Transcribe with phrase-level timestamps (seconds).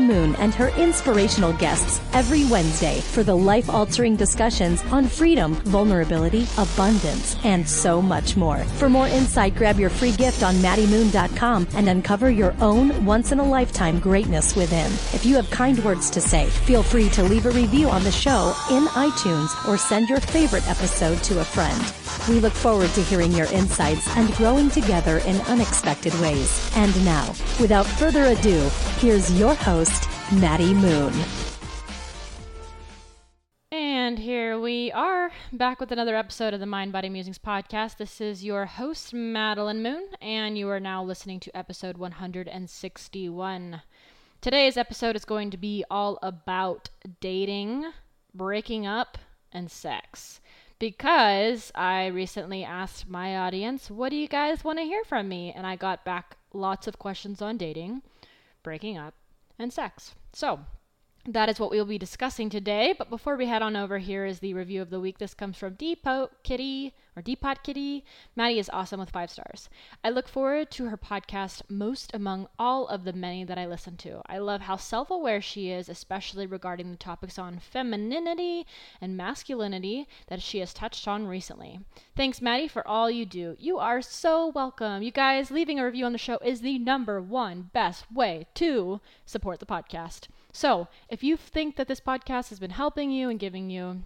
[0.00, 6.46] Moon and her inspirational guests every Wednesday for the life altering discussions on freedom, vulnerability,
[6.58, 8.58] abundance, and so much more.
[8.78, 13.38] For more insight, grab your free gift on MaddieMoon.com and uncover your own once in
[13.38, 14.92] a lifetime greatness within.
[15.14, 18.12] If you have kind words to say, feel free to leave a review on the
[18.12, 22.05] show in iTunes or send your favorite episode to a friend.
[22.28, 26.70] We look forward to hearing your insights and growing together in unexpected ways.
[26.74, 27.28] And now,
[27.60, 31.12] without further ado, here's your host, Maddie Moon.
[33.70, 37.98] And here we are back with another episode of the Mind Body Musings podcast.
[37.98, 43.82] This is your host, Madeline Moon, and you are now listening to episode 161.
[44.40, 47.92] Today's episode is going to be all about dating,
[48.34, 49.18] breaking up,
[49.52, 50.40] and sex.
[50.78, 55.52] Because I recently asked my audience, what do you guys want to hear from me?
[55.56, 58.02] And I got back lots of questions on dating,
[58.62, 59.14] breaking up,
[59.58, 60.14] and sex.
[60.34, 60.60] So,
[61.28, 62.94] that is what we'll be discussing today.
[62.96, 65.18] But before we head on over, here is the review of the week.
[65.18, 68.04] This comes from Depot Kitty or Depot Kitty.
[68.36, 69.68] Maddie is awesome with five stars.
[70.04, 73.96] I look forward to her podcast most among all of the many that I listen
[73.98, 74.22] to.
[74.26, 78.64] I love how self aware she is, especially regarding the topics on femininity
[79.00, 81.80] and masculinity that she has touched on recently.
[82.14, 83.56] Thanks, Maddie, for all you do.
[83.58, 85.02] You are so welcome.
[85.02, 89.00] You guys, leaving a review on the show is the number one best way to
[89.24, 90.28] support the podcast.
[90.56, 94.04] So, if you think that this podcast has been helping you and giving you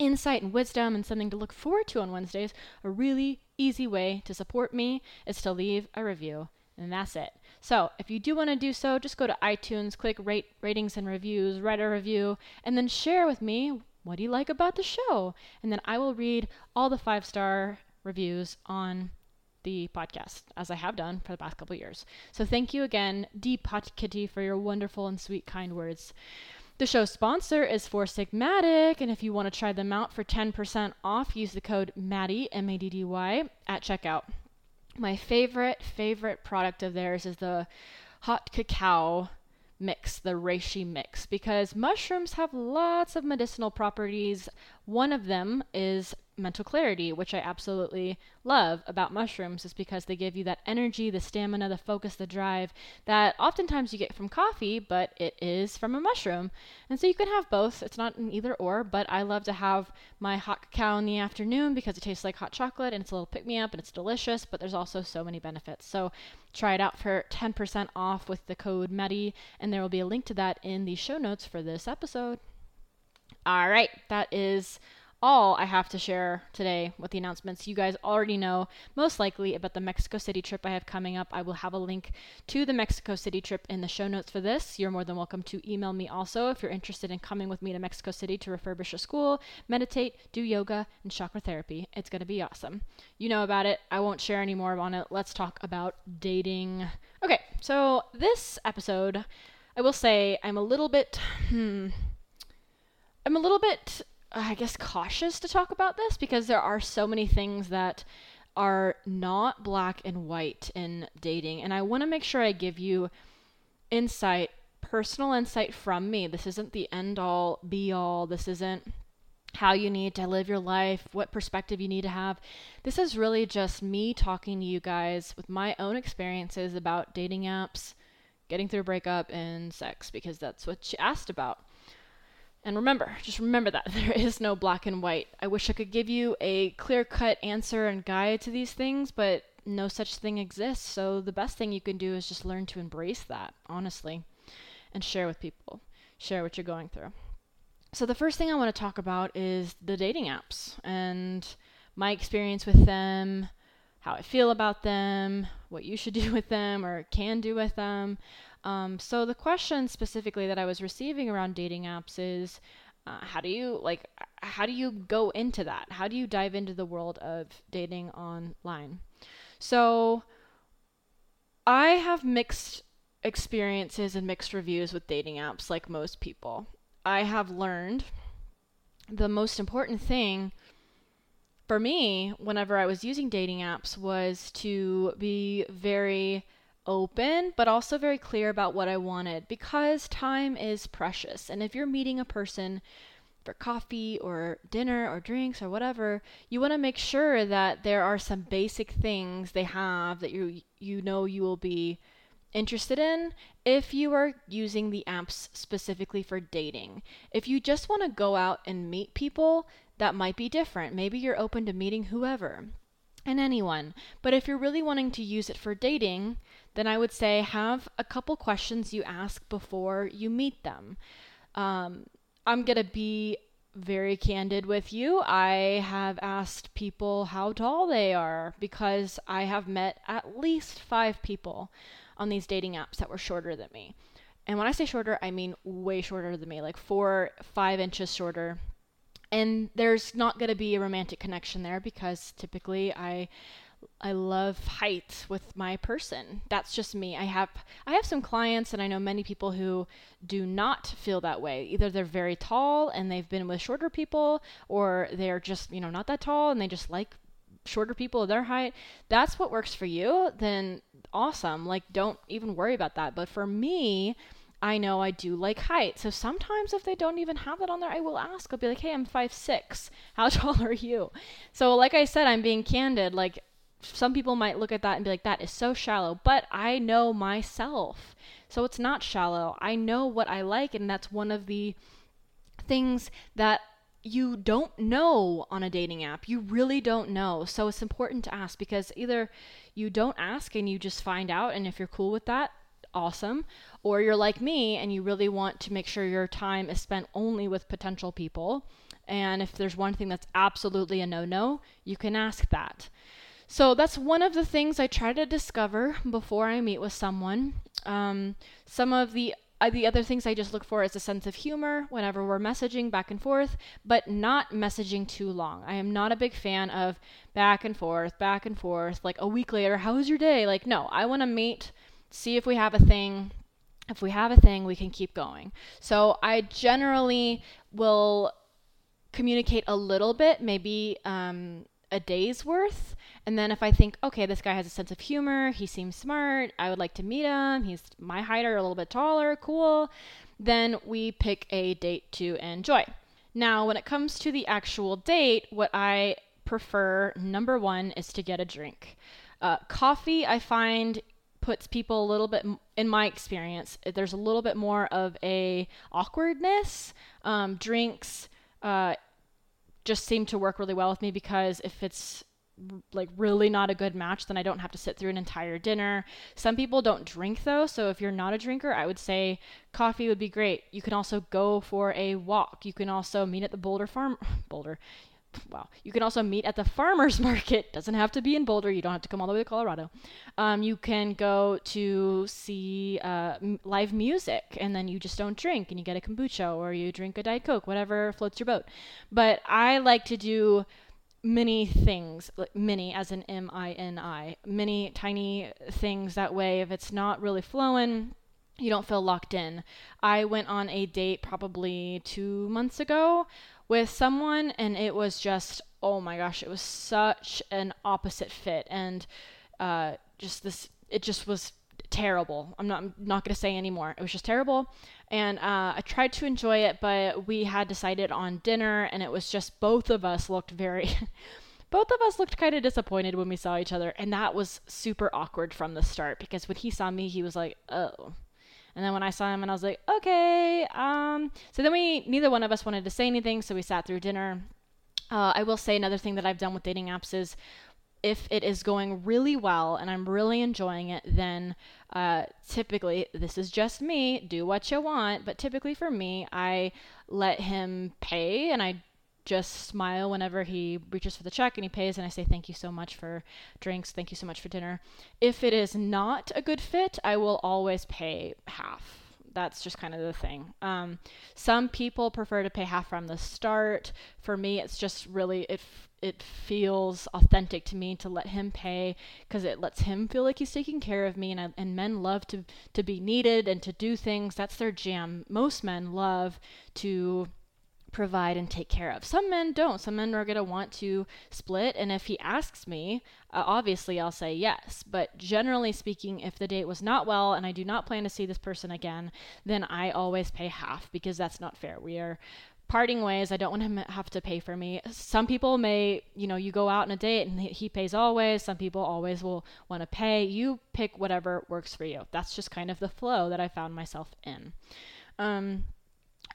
[0.00, 2.52] insight and wisdom and something to look forward to on Wednesdays,
[2.82, 6.48] a really easy way to support me is to leave a review.
[6.76, 7.30] And that's it.
[7.60, 10.96] So, if you do want to do so, just go to iTunes, click rate ratings
[10.96, 14.74] and reviews, write a review, and then share with me what do you like about
[14.74, 15.36] the show?
[15.62, 19.12] And then I will read all the five star reviews on
[19.66, 22.06] the podcast, as I have done for the past couple years.
[22.30, 26.14] So thank you again, Deep Hot Kitty, for your wonderful and sweet, kind words.
[26.78, 30.22] The show's sponsor is Four Sigmatic, and if you want to try them out for
[30.22, 34.22] 10% off, use the code MADDY, M A D D Y, at checkout.
[34.96, 37.66] My favorite, favorite product of theirs is the
[38.20, 39.30] hot cacao
[39.78, 44.48] mix, the reishi mix, because mushrooms have lots of medicinal properties.
[44.84, 50.16] One of them is mental clarity, which I absolutely love about mushrooms, is because they
[50.16, 52.74] give you that energy, the stamina, the focus, the drive
[53.06, 56.50] that oftentimes you get from coffee, but it is from a mushroom.
[56.90, 57.82] And so you can have both.
[57.82, 61.18] It's not an either or, but I love to have my hot cacao in the
[61.18, 63.80] afternoon because it tastes like hot chocolate and it's a little pick me up and
[63.80, 65.86] it's delicious, but there's also so many benefits.
[65.86, 66.12] So
[66.56, 70.06] try it out for 10% off with the code MADDY, and there will be a
[70.06, 72.38] link to that in the show notes for this episode.
[73.44, 74.80] All right, that is
[75.26, 77.66] all I have to share today with the announcements.
[77.66, 81.26] You guys already know most likely about the Mexico City trip I have coming up.
[81.32, 82.12] I will have a link
[82.46, 84.78] to the Mexico City trip in the show notes for this.
[84.78, 87.72] You're more than welcome to email me also if you're interested in coming with me
[87.72, 91.88] to Mexico City to refurbish a school, meditate, do yoga, and chakra therapy.
[91.94, 92.82] It's going to be awesome.
[93.18, 93.80] You know about it.
[93.90, 95.08] I won't share any more on it.
[95.10, 96.86] Let's talk about dating.
[97.24, 99.24] Okay, so this episode,
[99.76, 101.18] I will say I'm a little bit,
[101.48, 101.88] hmm,
[103.24, 104.02] I'm a little bit
[104.32, 108.04] Uh, I guess, cautious to talk about this because there are so many things that
[108.56, 111.62] are not black and white in dating.
[111.62, 113.10] And I want to make sure I give you
[113.90, 114.50] insight,
[114.80, 116.26] personal insight from me.
[116.26, 118.26] This isn't the end all, be all.
[118.26, 118.92] This isn't
[119.56, 122.40] how you need to live your life, what perspective you need to have.
[122.82, 127.42] This is really just me talking to you guys with my own experiences about dating
[127.42, 127.94] apps,
[128.48, 131.58] getting through a breakup, and sex because that's what she asked about.
[132.66, 135.28] And remember, just remember that there is no black and white.
[135.40, 139.12] I wish I could give you a clear cut answer and guide to these things,
[139.12, 140.84] but no such thing exists.
[140.84, 144.24] So the best thing you can do is just learn to embrace that, honestly,
[144.92, 145.80] and share with people.
[146.18, 147.12] Share what you're going through.
[147.92, 151.46] So the first thing I want to talk about is the dating apps and
[151.94, 153.48] my experience with them,
[154.00, 157.76] how I feel about them, what you should do with them or can do with
[157.76, 158.18] them.
[158.66, 162.60] Um, so the question specifically that I was receiving around dating apps is,
[163.06, 164.04] uh, how do you like?
[164.42, 165.86] How do you go into that?
[165.90, 168.98] How do you dive into the world of dating online?
[169.60, 170.24] So
[171.64, 172.82] I have mixed
[173.22, 176.66] experiences and mixed reviews with dating apps, like most people.
[177.04, 178.02] I have learned
[179.08, 180.50] the most important thing
[181.68, 186.44] for me whenever I was using dating apps was to be very
[186.86, 191.50] open, but also very clear about what I wanted because time is precious.
[191.50, 192.80] And if you're meeting a person
[193.44, 198.02] for coffee or dinner or drinks or whatever, you want to make sure that there
[198.02, 201.98] are some basic things they have that you you know you will be
[202.52, 203.32] interested in
[203.64, 207.02] if you are using the apps specifically for dating.
[207.30, 209.68] If you just want to go out and meet people,
[209.98, 210.94] that might be different.
[210.94, 212.68] Maybe you're open to meeting whoever
[213.24, 213.94] and anyone.
[214.22, 216.36] But if you're really wanting to use it for dating,
[216.76, 220.96] then I would say have a couple questions you ask before you meet them.
[221.54, 222.06] Um,
[222.46, 223.38] I'm going to be
[223.74, 225.20] very candid with you.
[225.20, 231.20] I have asked people how tall they are because I have met at least five
[231.22, 231.70] people
[232.16, 233.94] on these dating apps that were shorter than me.
[234.46, 238.14] And when I say shorter, I mean way shorter than me, like four, five inches
[238.14, 238.58] shorter.
[239.32, 243.28] And there's not going to be a romantic connection there because typically I
[244.00, 246.42] I love height with my person.
[246.48, 247.16] That's just me.
[247.16, 247.48] I have
[247.86, 249.86] I have some clients and I know many people who
[250.24, 251.64] do not feel that way.
[251.64, 255.90] Either they're very tall and they've been with shorter people or they're just, you know,
[255.90, 257.16] not that tall and they just like
[257.64, 258.74] shorter people of their height.
[259.08, 260.30] That's what works for you.
[260.38, 260.82] Then
[261.12, 261.66] awesome.
[261.66, 263.14] Like don't even worry about that.
[263.14, 264.16] But for me,
[264.62, 265.98] I know I do like height.
[265.98, 268.52] So sometimes if they don't even have that on there, I will ask.
[268.52, 269.90] I'll be like, "Hey, I'm five six.
[270.14, 271.10] How tall are you?"
[271.52, 273.14] So like I said, I'm being candid.
[273.14, 273.38] Like
[273.82, 276.78] some people might look at that and be like, that is so shallow, but I
[276.78, 278.14] know myself.
[278.48, 279.56] So it's not shallow.
[279.60, 281.74] I know what I like, and that's one of the
[282.66, 283.60] things that
[284.02, 286.28] you don't know on a dating app.
[286.28, 287.44] You really don't know.
[287.44, 289.30] So it's important to ask because either
[289.74, 292.52] you don't ask and you just find out, and if you're cool with that,
[292.94, 293.44] awesome.
[293.82, 297.08] Or you're like me and you really want to make sure your time is spent
[297.14, 298.64] only with potential people.
[299.08, 302.88] And if there's one thing that's absolutely a no no, you can ask that.
[303.48, 307.54] So that's one of the things I try to discover before I meet with someone.
[307.84, 308.34] Um,
[308.66, 311.34] some of the uh, the other things I just look for is a sense of
[311.34, 315.64] humor whenever we're messaging back and forth, but not messaging too long.
[315.66, 317.00] I am not a big fan of
[317.32, 320.46] back and forth, back and forth, like a week later, how was your day?
[320.46, 321.72] Like, no, I want to meet,
[322.10, 323.32] see if we have a thing.
[323.88, 325.52] If we have a thing, we can keep going.
[325.80, 327.42] So I generally
[327.72, 328.32] will
[329.12, 331.64] communicate a little bit, maybe um,
[331.96, 332.94] a day's worth.
[333.24, 335.96] And then if I think, okay, this guy has a sense of humor, he seems
[335.96, 339.34] smart, I would like to meet him, he's my height or a little bit taller,
[339.34, 339.90] cool,
[340.38, 342.84] then we pick a date to enjoy.
[343.34, 348.22] Now, when it comes to the actual date, what I prefer, number one, is to
[348.22, 348.96] get a drink.
[349.42, 351.00] Uh, coffee, I find
[351.40, 352.44] puts people a little bit
[352.76, 356.92] in my experience there's a little bit more of a awkwardness
[357.22, 358.28] um, drinks
[358.64, 358.96] uh,
[359.86, 362.24] just seem to work really well with me because if it's
[362.92, 365.58] like really not a good match, then I don't have to sit through an entire
[365.58, 366.04] dinner.
[366.34, 369.38] Some people don't drink though, so if you're not a drinker, I would say
[369.72, 370.64] coffee would be great.
[370.72, 372.64] You can also go for a walk.
[372.64, 374.78] You can also meet at the Boulder Farm Boulder
[375.50, 375.68] wow.
[375.84, 377.72] You can also meet at the farmers market.
[377.72, 378.70] Doesn't have to be in Boulder.
[378.70, 379.90] You don't have to come all the way to Colorado.
[380.38, 385.36] Um, you can go to see uh, m- live music, and then you just don't
[385.36, 388.46] drink, and you get a kombucha or you drink a diet coke, whatever floats your
[388.46, 388.64] boat.
[389.10, 390.64] But I like to do
[391.22, 396.14] many things, like many as in M I N I, many tiny things.
[396.14, 398.14] That way, if it's not really flowing
[398.58, 399.62] you don't feel locked in.
[400.02, 403.26] I went on a date probably two months ago
[403.68, 408.66] with someone and it was just oh my gosh it was such an opposite fit.
[408.70, 409.06] And
[409.60, 411.52] uh, just this it just was
[411.90, 412.54] terrible.
[412.58, 413.94] I'm not I'm not going to say anymore.
[413.96, 414.72] It was just terrible.
[415.08, 419.10] And uh, i tried to enjoy it but we had decided on dinner and it
[419.12, 420.90] was just both of us looked very
[421.70, 424.60] both of us looked kind of disappointed when we saw each other and that was
[424.66, 428.14] super awkward from the start because when he saw me he was like oh
[428.76, 430.66] And then when I saw him and I was like, okay.
[430.74, 433.40] Um, so then we, neither one of us wanted to say anything.
[433.40, 434.42] So we sat through dinner.
[435.10, 437.36] Uh, I will say another thing that I've done with dating apps is
[438.02, 441.56] if it is going really well and I'm really enjoying it, then
[441.92, 446.72] uh, typically, this is just me, do what you want, but typically for me, I
[447.08, 448.82] let him pay and I
[449.26, 452.48] just smile whenever he reaches for the check and he pays and I say thank
[452.48, 453.24] you so much for
[453.60, 454.80] drinks, thank you so much for dinner.
[455.20, 459.02] If it is not a good fit, I will always pay half.
[459.34, 460.54] That's just kind of the thing.
[460.62, 460.98] Um,
[461.34, 463.92] some people prefer to pay half from the start.
[464.18, 465.60] For me, it's just really it
[466.00, 470.38] it feels authentic to me to let him pay because it lets him feel like
[470.38, 473.62] he's taking care of me and I, and men love to to be needed and
[473.62, 476.38] to do things that's their jam most men love
[476.74, 477.28] to
[477.96, 479.06] provide and take care of.
[479.06, 479.80] Some men don't.
[479.80, 481.74] Some men are going to want to split.
[481.78, 484.84] And if he asks me, uh, obviously I'll say yes.
[484.86, 488.10] But generally speaking, if the date was not well and I do not plan to
[488.10, 489.12] see this person again,
[489.46, 491.80] then I always pay half because that's not fair.
[491.80, 492.18] We are
[492.68, 493.32] parting ways.
[493.32, 494.82] I don't want him to have to pay for me.
[494.90, 498.42] Some people may, you know, you go out on a date and he pays always.
[498.42, 500.22] Some people always will want to pay.
[500.22, 502.02] You pick whatever works for you.
[502.10, 504.52] That's just kind of the flow that I found myself in.
[505.18, 505.64] Um,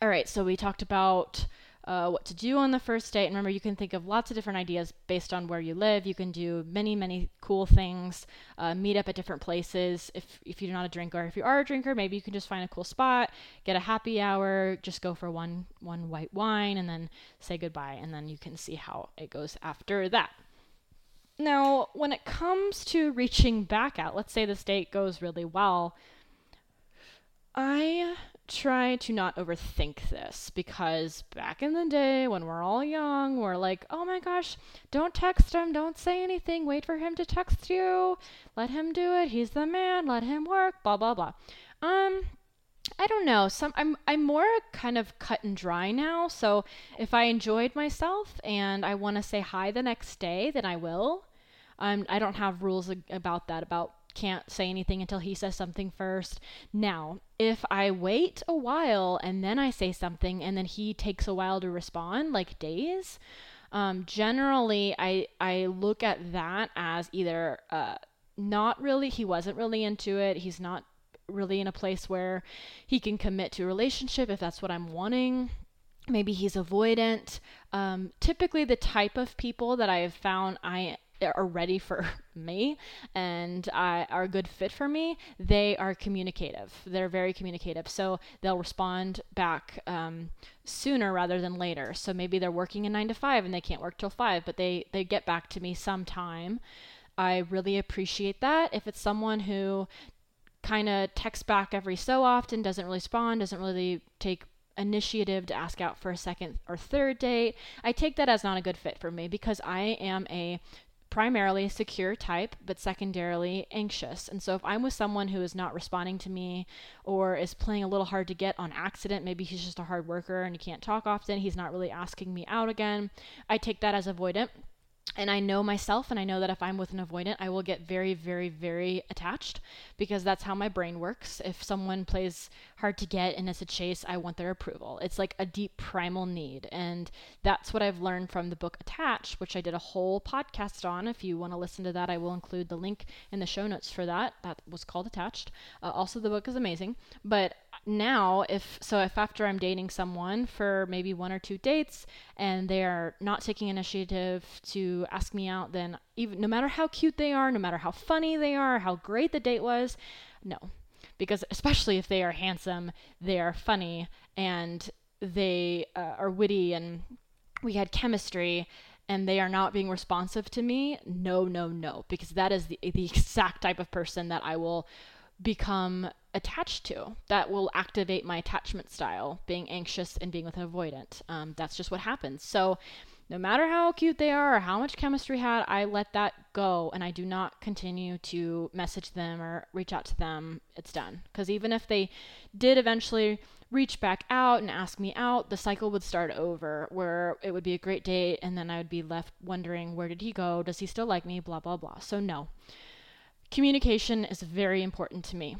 [0.01, 1.45] all right, so we talked about
[1.85, 3.25] uh, what to do on the first date.
[3.25, 6.05] And remember, you can think of lots of different ideas based on where you live.
[6.05, 8.25] You can do many, many cool things.
[8.57, 10.11] Uh, meet up at different places.
[10.13, 12.47] If if you're not a drinker, if you are a drinker, maybe you can just
[12.47, 13.31] find a cool spot,
[13.63, 17.99] get a happy hour, just go for one one white wine, and then say goodbye.
[18.01, 20.31] And then you can see how it goes after that.
[21.37, 25.95] Now, when it comes to reaching back out, let's say this date goes really well.
[27.55, 28.15] I
[28.51, 33.57] try to not overthink this because back in the day when we're all young, we're
[33.57, 34.57] like, oh my gosh,
[34.91, 38.17] don't text him, don't say anything, wait for him to text you,
[38.55, 41.33] let him do it, he's the man, let him work, blah blah blah.
[41.81, 42.21] Um,
[42.99, 43.47] I don't know.
[43.47, 46.27] Some I'm I'm more kind of cut and dry now.
[46.27, 46.65] So
[46.99, 50.75] if I enjoyed myself and I want to say hi the next day, then I
[50.75, 51.25] will.
[51.79, 55.91] Um, I don't have rules about that about can't say anything until he says something
[55.91, 56.39] first.
[56.71, 61.27] Now, if I wait a while and then I say something and then he takes
[61.27, 63.19] a while to respond, like days,
[63.71, 67.95] um, generally I I look at that as either uh,
[68.37, 70.37] not really he wasn't really into it.
[70.37, 70.83] He's not
[71.27, 72.43] really in a place where
[72.85, 75.49] he can commit to a relationship if that's what I'm wanting.
[76.07, 77.39] Maybe he's avoidant.
[77.71, 82.77] Um, typically, the type of people that I have found I are ready for me
[83.15, 86.73] and uh, are a good fit for me, they are communicative.
[86.85, 87.87] They're very communicative.
[87.87, 90.29] So they'll respond back um,
[90.65, 91.93] sooner rather than later.
[91.93, 94.57] So maybe they're working a nine to five and they can't work till five, but
[94.57, 96.59] they, they get back to me sometime.
[97.17, 98.73] I really appreciate that.
[98.73, 99.87] If it's someone who
[100.63, 104.43] kind of texts back every so often, doesn't really respond, doesn't really take
[104.77, 108.57] initiative to ask out for a second or third date, I take that as not
[108.57, 110.59] a good fit for me because I am a
[111.11, 114.27] primarily secure type, but secondarily anxious.
[114.27, 116.65] And so if I'm with someone who is not responding to me
[117.03, 120.07] or is playing a little hard to get on accident, maybe he's just a hard
[120.07, 123.11] worker and he can't talk often, he's not really asking me out again,
[123.49, 124.49] I take that as avoidant
[125.17, 127.63] and I know myself, and I know that if I'm with an avoidant, I will
[127.63, 129.59] get very, very, very attached
[129.97, 131.41] because that's how my brain works.
[131.43, 134.99] If someone plays hard to get and it's a chase, I want their approval.
[134.99, 136.69] It's like a deep primal need.
[136.71, 137.11] And
[137.43, 141.07] that's what I've learned from the book Attached, which I did a whole podcast on.
[141.07, 143.67] If you want to listen to that, I will include the link in the show
[143.67, 144.33] notes for that.
[144.43, 145.51] That was called Attached.
[145.83, 146.95] Uh, also, the book is amazing.
[147.25, 152.05] But now if so if after i'm dating someone for maybe one or two dates
[152.37, 156.87] and they are not taking initiative to ask me out then even no matter how
[156.87, 159.97] cute they are no matter how funny they are how great the date was
[160.43, 160.57] no.
[161.17, 167.03] Because especially if they are handsome they are funny and they uh, are witty and
[167.61, 168.67] we had chemistry
[169.07, 172.05] and they are not being responsive to me no no no.
[172.07, 174.87] Because that is the, the exact type of person that i will
[175.41, 180.67] become attached to that will activate my attachment style being anxious and being with an
[180.67, 181.21] avoidant.
[181.27, 182.43] Um, that's just what happens.
[182.43, 182.77] So
[183.29, 186.91] no matter how cute they are or how much chemistry had i let that go
[186.93, 190.61] and i do not continue to message them or reach out to them.
[190.75, 191.21] It's done.
[191.31, 192.09] Because even if they
[192.57, 193.39] did eventually
[193.71, 197.63] reach back out and ask me out the cycle would start over where it would
[197.63, 200.61] be a great date and then i would be left wondering where did he go?
[200.61, 201.39] Does he still like me?
[201.39, 201.99] Blah blah blah.
[201.99, 202.49] So no
[203.51, 205.57] communication is very important to me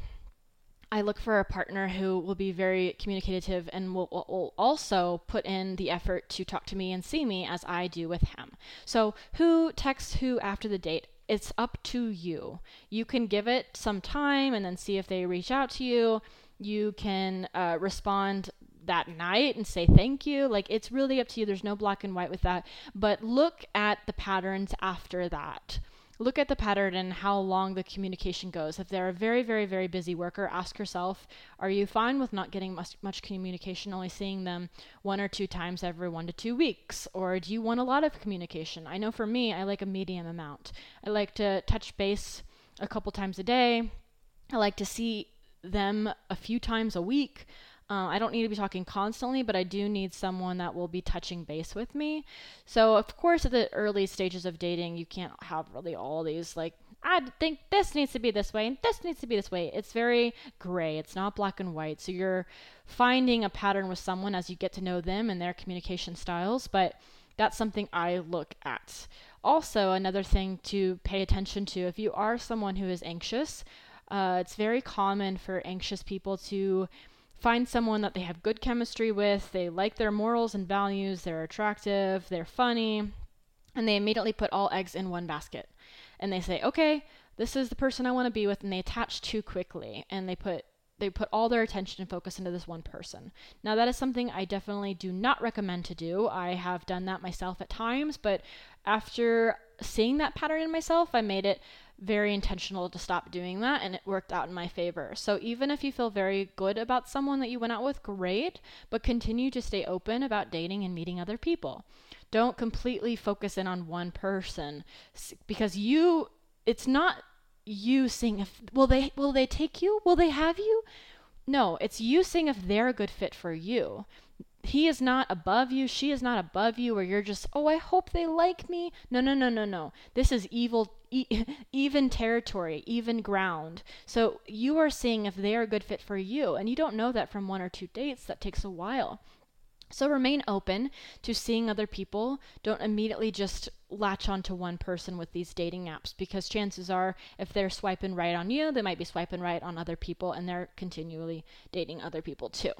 [0.92, 5.46] I look for a partner who will be very communicative and will, will, also put
[5.46, 8.52] in the effort to talk to me and see me as I do with him.
[8.84, 11.06] So, who texts who after the date?
[11.28, 12.60] It's up to you.
[12.90, 16.20] You can give it some time and then see if they reach out to you.
[16.58, 18.50] You can uh, respond
[18.84, 20.46] that night and say thank you.
[20.46, 21.46] Like it's really up to you.
[21.46, 22.66] There's no black and white with that.
[22.94, 25.78] But look at the patterns after that.
[26.22, 28.78] Look at the pattern and how long the communication goes.
[28.78, 31.26] If they're a very, very, very busy worker, ask yourself
[31.58, 34.70] Are you fine with not getting much, much communication, only seeing them
[35.02, 37.08] one or two times every one to two weeks?
[37.12, 38.86] Or do you want a lot of communication?
[38.86, 40.70] I know for me, I like a medium amount.
[41.04, 42.44] I like to touch base
[42.78, 43.90] a couple times a day.
[44.52, 45.26] I like to see
[45.64, 47.46] them a few times a week.
[47.92, 50.88] Uh, I don't need to be talking constantly, but I do need someone that will
[50.88, 52.24] be touching base with me.
[52.64, 56.56] So, of course, at the early stages of dating, you can't have really all these
[56.56, 56.72] like,
[57.02, 59.70] I think this needs to be this way and this needs to be this way.
[59.74, 62.00] It's very gray, it's not black and white.
[62.00, 62.46] So, you're
[62.86, 66.68] finding a pattern with someone as you get to know them and their communication styles,
[66.68, 66.94] but
[67.36, 69.06] that's something I look at.
[69.44, 73.64] Also, another thing to pay attention to if you are someone who is anxious,
[74.10, 76.88] uh, it's very common for anxious people to
[77.42, 81.42] find someone that they have good chemistry with, they like their morals and values, they're
[81.42, 83.10] attractive, they're funny,
[83.74, 85.68] and they immediately put all eggs in one basket.
[86.20, 87.04] And they say, okay,
[87.36, 90.28] this is the person I want to be with, and they attach too quickly, and
[90.28, 90.64] they put
[90.98, 93.32] they put all their attention and focus into this one person.
[93.64, 96.28] Now, that is something I definitely do not recommend to do.
[96.28, 98.42] I have done that myself at times, but
[98.86, 101.60] after seeing that pattern in myself, I made it
[102.02, 105.12] very intentional to stop doing that and it worked out in my favor.
[105.14, 108.60] So even if you feel very good about someone that you went out with, great,
[108.90, 111.84] but continue to stay open about dating and meeting other people.
[112.30, 114.84] Don't completely focus in on one person
[115.46, 116.28] because you
[116.66, 117.22] it's not
[117.64, 120.00] you seeing if will they will they take you?
[120.04, 120.82] Will they have you?
[121.46, 124.06] No, it's you seeing if they're a good fit for you
[124.64, 127.76] he is not above you she is not above you where you're just oh i
[127.76, 130.94] hope they like me no no no no no this is evil
[131.72, 136.16] even territory even ground so you are seeing if they are a good fit for
[136.16, 139.20] you and you don't know that from one or two dates that takes a while
[139.92, 140.90] so remain open
[141.20, 142.40] to seeing other people.
[142.62, 147.52] Don't immediately just latch onto one person with these dating apps because chances are if
[147.52, 150.70] they're swiping right on you, they might be swiping right on other people and they're
[150.76, 152.72] continually dating other people too.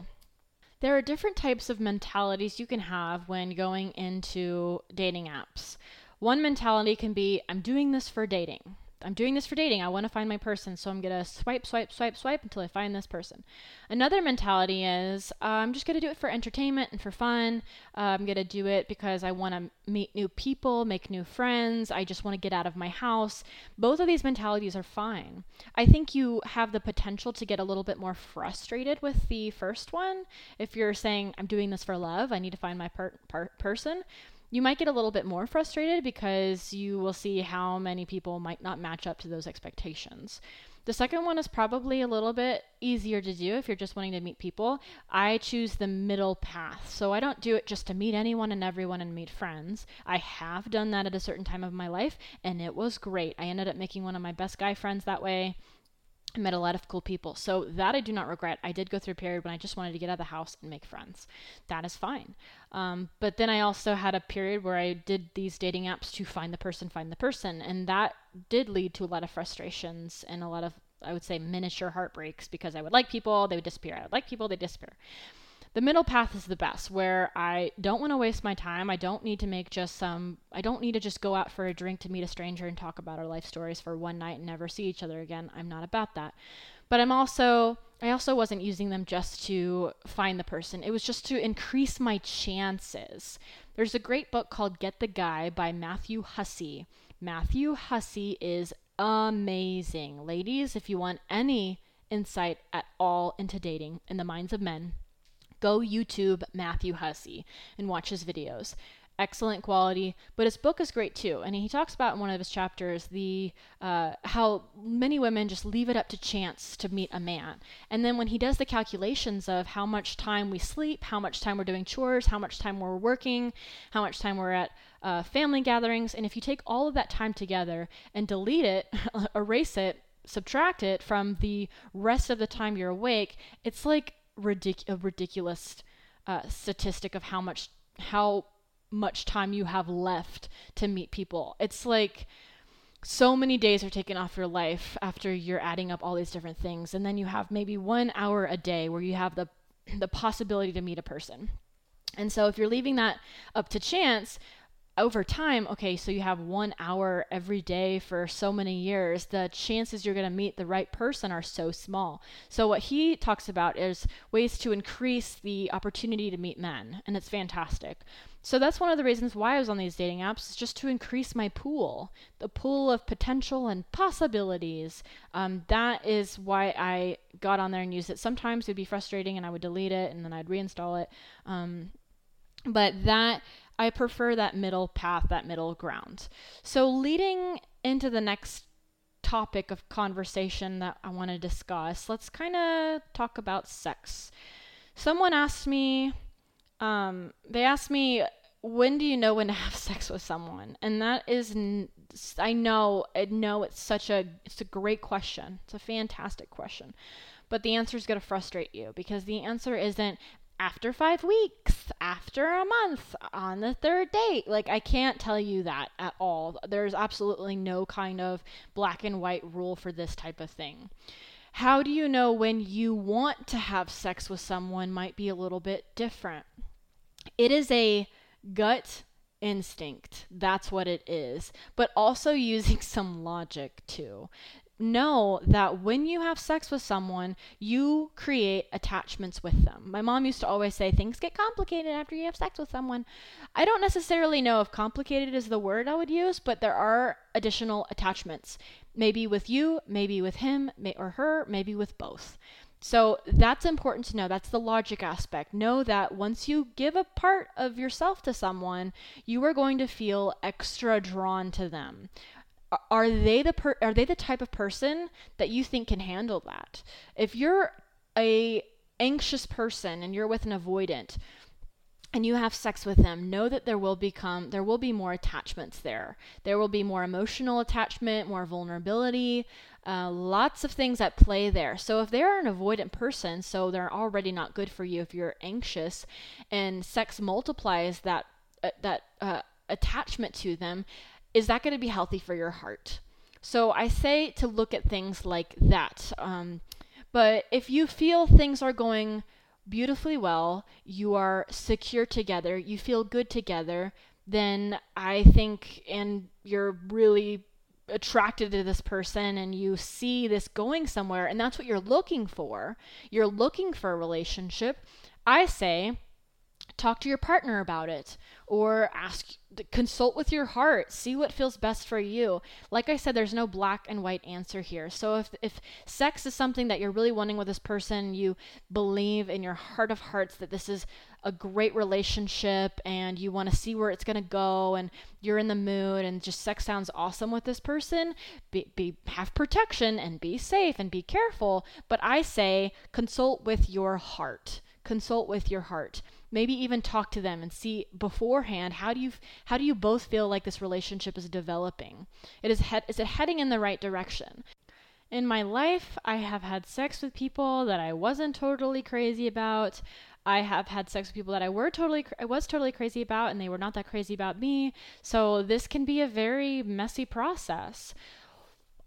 [0.80, 5.76] There are different types of mentalities you can have when going into dating apps.
[6.22, 8.76] One mentality can be I'm doing this for dating.
[9.02, 9.82] I'm doing this for dating.
[9.82, 12.62] I want to find my person, so I'm going to swipe, swipe, swipe, swipe until
[12.62, 13.42] I find this person.
[13.90, 17.64] Another mentality is uh, I'm just going to do it for entertainment and for fun.
[17.96, 21.24] Uh, I'm going to do it because I want to meet new people, make new
[21.24, 21.90] friends.
[21.90, 23.42] I just want to get out of my house.
[23.76, 25.42] Both of these mentalities are fine.
[25.74, 29.50] I think you have the potential to get a little bit more frustrated with the
[29.50, 30.26] first one.
[30.56, 33.50] If you're saying, I'm doing this for love, I need to find my per- per-
[33.58, 34.04] person
[34.52, 38.38] you might get a little bit more frustrated because you will see how many people
[38.38, 40.42] might not match up to those expectations.
[40.84, 44.12] The second one is probably a little bit easier to do if you're just wanting
[44.12, 44.80] to meet people.
[45.08, 46.90] I choose the middle path.
[46.90, 49.86] So I don't do it just to meet anyone and everyone and meet friends.
[50.04, 53.34] I have done that at a certain time of my life and it was great.
[53.38, 55.56] I ended up making one of my best guy friends that way.
[56.35, 57.35] I met a lot of cool people.
[57.35, 58.59] So that I do not regret.
[58.62, 60.25] I did go through a period when I just wanted to get out of the
[60.25, 61.27] house and make friends.
[61.68, 62.35] That is fine.
[62.73, 66.25] Um, but then I also had a period where I did these dating apps to
[66.25, 67.61] find the person, find the person.
[67.61, 68.14] And that
[68.49, 71.90] did lead to a lot of frustrations and a lot of, I would say, miniature
[71.90, 73.97] heartbreaks because I would like people, they would disappear.
[73.97, 74.95] I would like people, they disappear.
[75.74, 78.90] The middle path is the best, where I don't want to waste my time.
[78.90, 81.66] I don't need to make just some, I don't need to just go out for
[81.66, 84.37] a drink to meet a stranger and talk about our life stories for one night
[84.37, 85.50] and never see each other again.
[85.56, 86.35] I'm not about that.
[86.90, 91.02] But I'm also, I also wasn't using them just to find the person, it was
[91.02, 93.38] just to increase my chances.
[93.74, 96.87] There's a great book called Get the Guy by Matthew Hussey.
[97.18, 100.26] Matthew Hussey is amazing.
[100.26, 101.80] Ladies, if you want any
[102.11, 104.92] insight at all into dating in the minds of men,
[105.62, 107.46] go YouTube Matthew Hussey
[107.79, 108.75] and watch his videos.
[109.18, 111.42] Excellent quality, but his book is great too.
[111.44, 115.64] And he talks about in one of his chapters the uh, how many women just
[115.64, 117.61] leave it up to chance to meet a man.
[117.90, 121.40] And then when he does the calculations of how much time we sleep, how much
[121.40, 123.53] time we're doing chores, how much time we're working,
[123.92, 124.70] how much time we're at
[125.03, 128.92] uh, family gatherings, and if you take all of that time together and delete it,
[129.35, 134.88] erase it, subtract it from the rest of the time you're awake, it's like ridic-
[134.88, 135.76] a ridiculous
[136.26, 138.44] uh, statistic of how much how
[138.90, 141.57] much time you have left to meet people.
[141.59, 142.26] It's like
[143.05, 146.59] so many days are taken off your life after you're adding up all these different
[146.59, 149.48] things and then you have maybe 1 hour a day where you have the
[149.98, 151.50] the possibility to meet a person.
[152.16, 153.18] And so if you're leaving that
[153.55, 154.38] up to chance,
[154.98, 159.48] over time, okay, so you have one hour every day for so many years, the
[159.50, 162.20] chances you're going to meet the right person are so small.
[162.50, 167.16] So, what he talks about is ways to increase the opportunity to meet men, and
[167.16, 168.00] it's fantastic.
[168.42, 170.76] So, that's one of the reasons why I was on these dating apps, is just
[170.78, 175.02] to increase my pool, the pool of potential and possibilities.
[175.33, 178.18] Um, that is why I got on there and used it.
[178.18, 181.09] Sometimes it would be frustrating and I would delete it and then I'd reinstall it.
[181.46, 181.92] Um,
[182.64, 183.42] but that
[183.83, 186.29] I prefer that middle path, that middle ground.
[186.62, 188.64] So, leading into the next
[189.23, 194.31] topic of conversation that I want to discuss, let's kind of talk about sex.
[194.95, 196.12] Someone asked me,
[196.79, 198.23] um, they asked me,
[198.61, 200.79] when do you know when to have sex with someone?
[200.81, 201.57] And that is,
[202.38, 205.59] I know, I know it's such a, it's a great question.
[205.64, 206.95] It's a fantastic question.
[207.49, 210.18] But the answer is going to frustrate you because the answer isn't
[210.62, 214.46] after five weeks, after a month, on the third date.
[214.46, 216.57] Like, I can't tell you that at all.
[216.68, 220.88] There's absolutely no kind of black and white rule for this type of thing.
[221.55, 225.35] How do you know when you want to have sex with someone might be a
[225.35, 226.46] little bit different?
[227.37, 228.07] It is a
[228.55, 229.03] gut
[229.40, 230.27] instinct.
[230.31, 231.53] That's what it is.
[231.75, 234.29] But also using some logic too
[234.83, 239.85] know that when you have sex with someone, you create attachments with them.
[239.87, 243.07] My mom used to always say things get complicated after you have sex with someone.
[243.55, 247.16] I don't necessarily know if complicated is the word I would use, but there are
[247.35, 248.59] additional attachments.
[248.95, 252.38] Maybe with you, maybe with him may, or her, maybe with both.
[252.85, 254.27] So that's important to know.
[254.27, 255.55] That's the logic aspect.
[255.55, 258.92] Know that once you give a part of yourself to someone,
[259.25, 262.09] you are going to feel extra drawn to them
[262.90, 266.40] are they the per- are they the type of person that you think can handle
[266.46, 266.82] that?
[267.16, 267.72] If you're
[268.16, 268.62] a
[269.00, 271.16] anxious person and you're with an avoidant
[272.14, 275.12] and you have sex with them, know that there will become there will be more
[275.12, 276.16] attachments there.
[276.44, 279.46] There will be more emotional attachment, more vulnerability,
[279.87, 281.76] uh, lots of things at play there.
[281.76, 285.37] So if they're an avoidant person, so they're already not good for you if you're
[285.40, 286.06] anxious,
[286.50, 288.26] and sex multiplies that
[288.62, 290.85] uh, that uh, attachment to them,
[291.35, 293.01] is that going to be healthy for your heart?
[293.40, 296.12] So I say to look at things like that.
[296.18, 296.61] Um,
[297.11, 299.23] but if you feel things are going
[299.68, 303.92] beautifully well, you are secure together, you feel good together,
[304.27, 307.45] then I think, and you're really
[307.88, 312.27] attracted to this person and you see this going somewhere, and that's what you're looking
[312.27, 312.77] for,
[313.11, 314.79] you're looking for a relationship,
[315.27, 315.99] I say,
[316.83, 318.16] talk to your partner about it
[318.49, 319.37] or ask
[319.71, 322.42] consult with your heart see what feels best for you.
[322.73, 324.90] Like i said there's no black and white answer here.
[324.90, 328.37] So if if sex is something that you're really wanting with this person you
[328.73, 330.85] believe in your heart of hearts that this is
[331.23, 334.90] a great relationship and you want to see where it's going to go and
[335.21, 338.12] you're in the mood and just sex sounds awesome with this person
[338.51, 341.64] be, be have protection and be safe and be careful.
[341.88, 344.61] But i say consult with your heart.
[344.85, 349.12] Consult with your heart maybe even talk to them and see beforehand how do you
[349.47, 352.07] how do you both feel like this relationship is developing
[352.42, 354.42] it is he- is it heading in the right direction
[355.11, 359.83] in my life i have had sex with people that i wasn't totally crazy about
[360.25, 363.33] I have had sex with people that I were totally I was totally crazy about
[363.33, 364.73] and they were not that crazy about me.
[365.03, 367.92] So this can be a very messy process.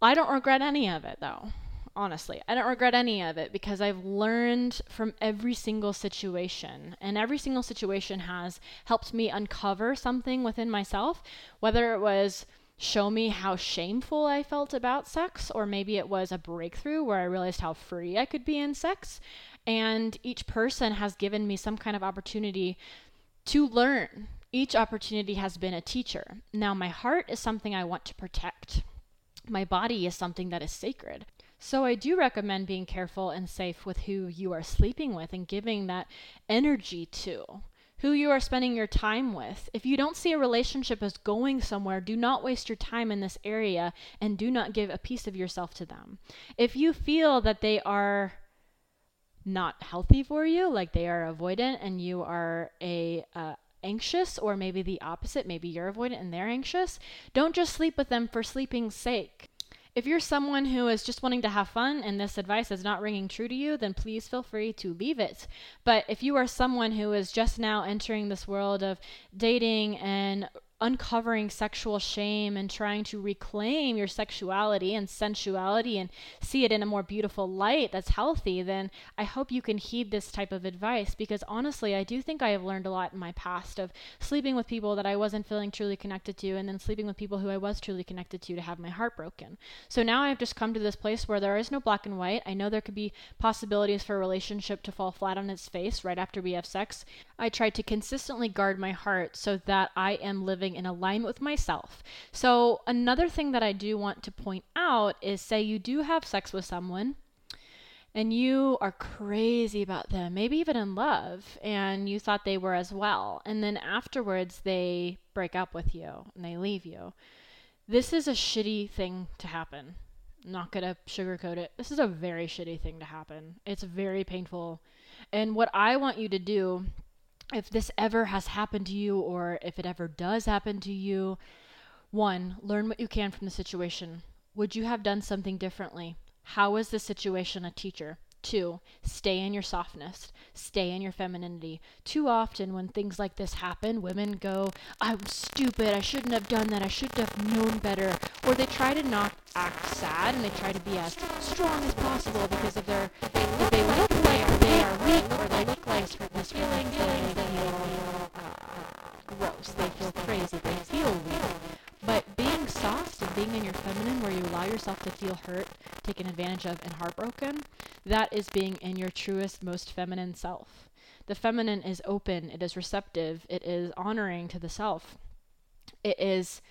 [0.02, 1.50] I don't regret any of it though
[1.96, 2.42] honestly.
[2.48, 6.96] I don't regret any of it because I've learned from every single situation.
[7.00, 11.24] And every single situation has helped me uncover something within myself,
[11.60, 12.46] whether it was
[12.78, 17.20] show me how shameful I felt about sex, or maybe it was a breakthrough where
[17.20, 19.22] I realized how free I could be in sex.
[19.66, 22.78] And each person has given me some kind of opportunity
[23.46, 24.28] to learn.
[24.52, 26.38] Each opportunity has been a teacher.
[26.54, 28.84] Now, my heart is something I want to protect.
[29.48, 31.26] My body is something that is sacred.
[31.68, 35.48] So I do recommend being careful and safe with who you are sleeping with and
[35.48, 36.06] giving that
[36.48, 37.64] energy to.
[38.02, 39.68] Who you are spending your time with.
[39.74, 43.20] If you don't see a relationship as going somewhere, do not waste your time in
[43.20, 46.20] this area and do not give a piece of yourself to them.
[46.56, 48.34] If you feel that they are
[49.44, 54.56] not healthy for you, like they are avoidant and you are a uh, anxious or
[54.56, 57.00] maybe the opposite, maybe you're avoidant and they're anxious,
[57.34, 59.50] don't just sleep with them for sleeping's sake.
[59.96, 63.02] If you're someone who is just wanting to have fun and this advice is not
[63.02, 65.48] ringing true to you, then please feel free to leave it.
[65.86, 69.00] But if you are someone who is just now entering this world of
[69.36, 70.50] dating and
[70.82, 76.10] uncovering sexual shame and trying to reclaim your sexuality and sensuality and
[76.42, 80.12] see it in a more beautiful light that's healthy, then I hope you can heed
[80.12, 83.20] this type of advice because honestly, I do think I have learned a lot in
[83.20, 86.80] my past of sleeping with people that I wasn't feeling truly connected to and then
[86.80, 89.58] sleeping with people who I was truly connected to to have my heart broken.
[89.88, 92.44] So now I've just come to this place where there is no black and white.
[92.46, 96.04] I know there could be possibilities for a relationship to fall flat on its face
[96.04, 97.06] right after we have sex.
[97.40, 101.42] I try to consistently guard my heart so that I am living in alignment with
[101.42, 102.02] myself.
[102.32, 106.26] So, another thing that I do want to point out is say you do have
[106.26, 107.16] sex with someone
[108.16, 112.74] and you are crazy about them, maybe even in love, and you thought they were
[112.74, 113.42] as well.
[113.46, 117.14] And then afterwards, they break up with you and they leave you.
[117.88, 119.96] This is a shitty thing to happen.
[120.46, 121.74] I'm not gonna sugarcoat it.
[121.76, 123.56] This is a very shitty thing to happen.
[123.66, 124.82] It's very painful.
[125.34, 126.86] And what I want you to do
[127.54, 131.38] if this ever has happened to you or if it ever does happen to you,
[132.12, 134.24] one, learn what you can from the situation.
[134.56, 136.16] Would you have done something differently?
[136.44, 138.18] How is the situation a teacher?
[138.42, 141.82] Two, stay in your softness, stay in your femininity.
[142.04, 146.68] Too often, when things like this happen, women go, I'm stupid, I shouldn't have done
[146.68, 148.16] that, I should have known better.
[148.46, 151.94] Or they try to not act sad and they try to be as strong as
[151.96, 154.15] possible because if they're if they
[154.66, 160.12] they are weak or they look like this feeling, they feel uh, gross, they feel
[160.12, 161.42] crazy, they feel weak.
[162.06, 165.68] But being soft and being in your feminine where you allow yourself to feel hurt,
[166.02, 167.62] taken advantage of, and heartbroken,
[168.06, 170.90] that is being in your truest, most feminine self.
[171.28, 175.18] The feminine is open, it is receptive, it is honoring to the self.
[176.04, 176.62] It is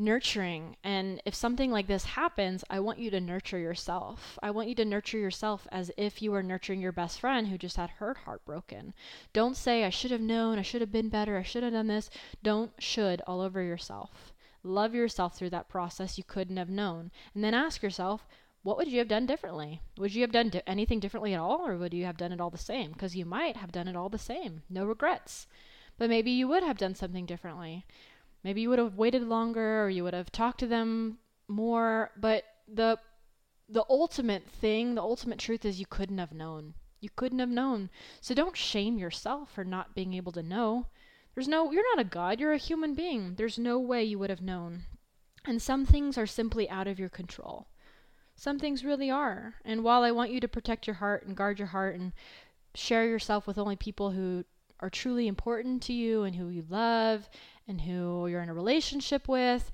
[0.00, 0.76] nurturing.
[0.82, 4.38] And if something like this happens, I want you to nurture yourself.
[4.42, 7.58] I want you to nurture yourself as if you were nurturing your best friend who
[7.58, 8.94] just had her heart broken.
[9.32, 11.86] Don't say, I should have known, I should have been better, I should have done
[11.86, 12.10] this.
[12.42, 14.32] Don't should all over yourself.
[14.62, 17.10] Love yourself through that process you couldn't have known.
[17.34, 18.26] And then ask yourself,
[18.62, 19.80] what would you have done differently?
[19.96, 22.40] Would you have done di- anything differently at all, or would you have done it
[22.40, 22.92] all the same?
[22.92, 24.62] Because you might have done it all the same.
[24.68, 25.46] No regrets.
[25.96, 27.86] But maybe you would have done something differently.
[28.42, 32.10] Maybe you would have waited longer, or you would have talked to them more.
[32.16, 32.98] But the
[33.68, 36.74] the ultimate thing, the ultimate truth is you couldn't have known.
[37.00, 37.88] You couldn't have known.
[38.20, 40.86] So don't shame yourself for not being able to know.
[41.34, 43.36] There's no, you're not a god, you're a human being.
[43.36, 44.84] There's no way you would have known.
[45.44, 47.68] And some things are simply out of your control.
[48.34, 49.54] Some things really are.
[49.64, 52.12] And while I want you to protect your heart and guard your heart and
[52.74, 54.44] share yourself with only people who
[54.80, 57.28] are truly important to you and who you love
[57.70, 59.72] and who you're in a relationship with,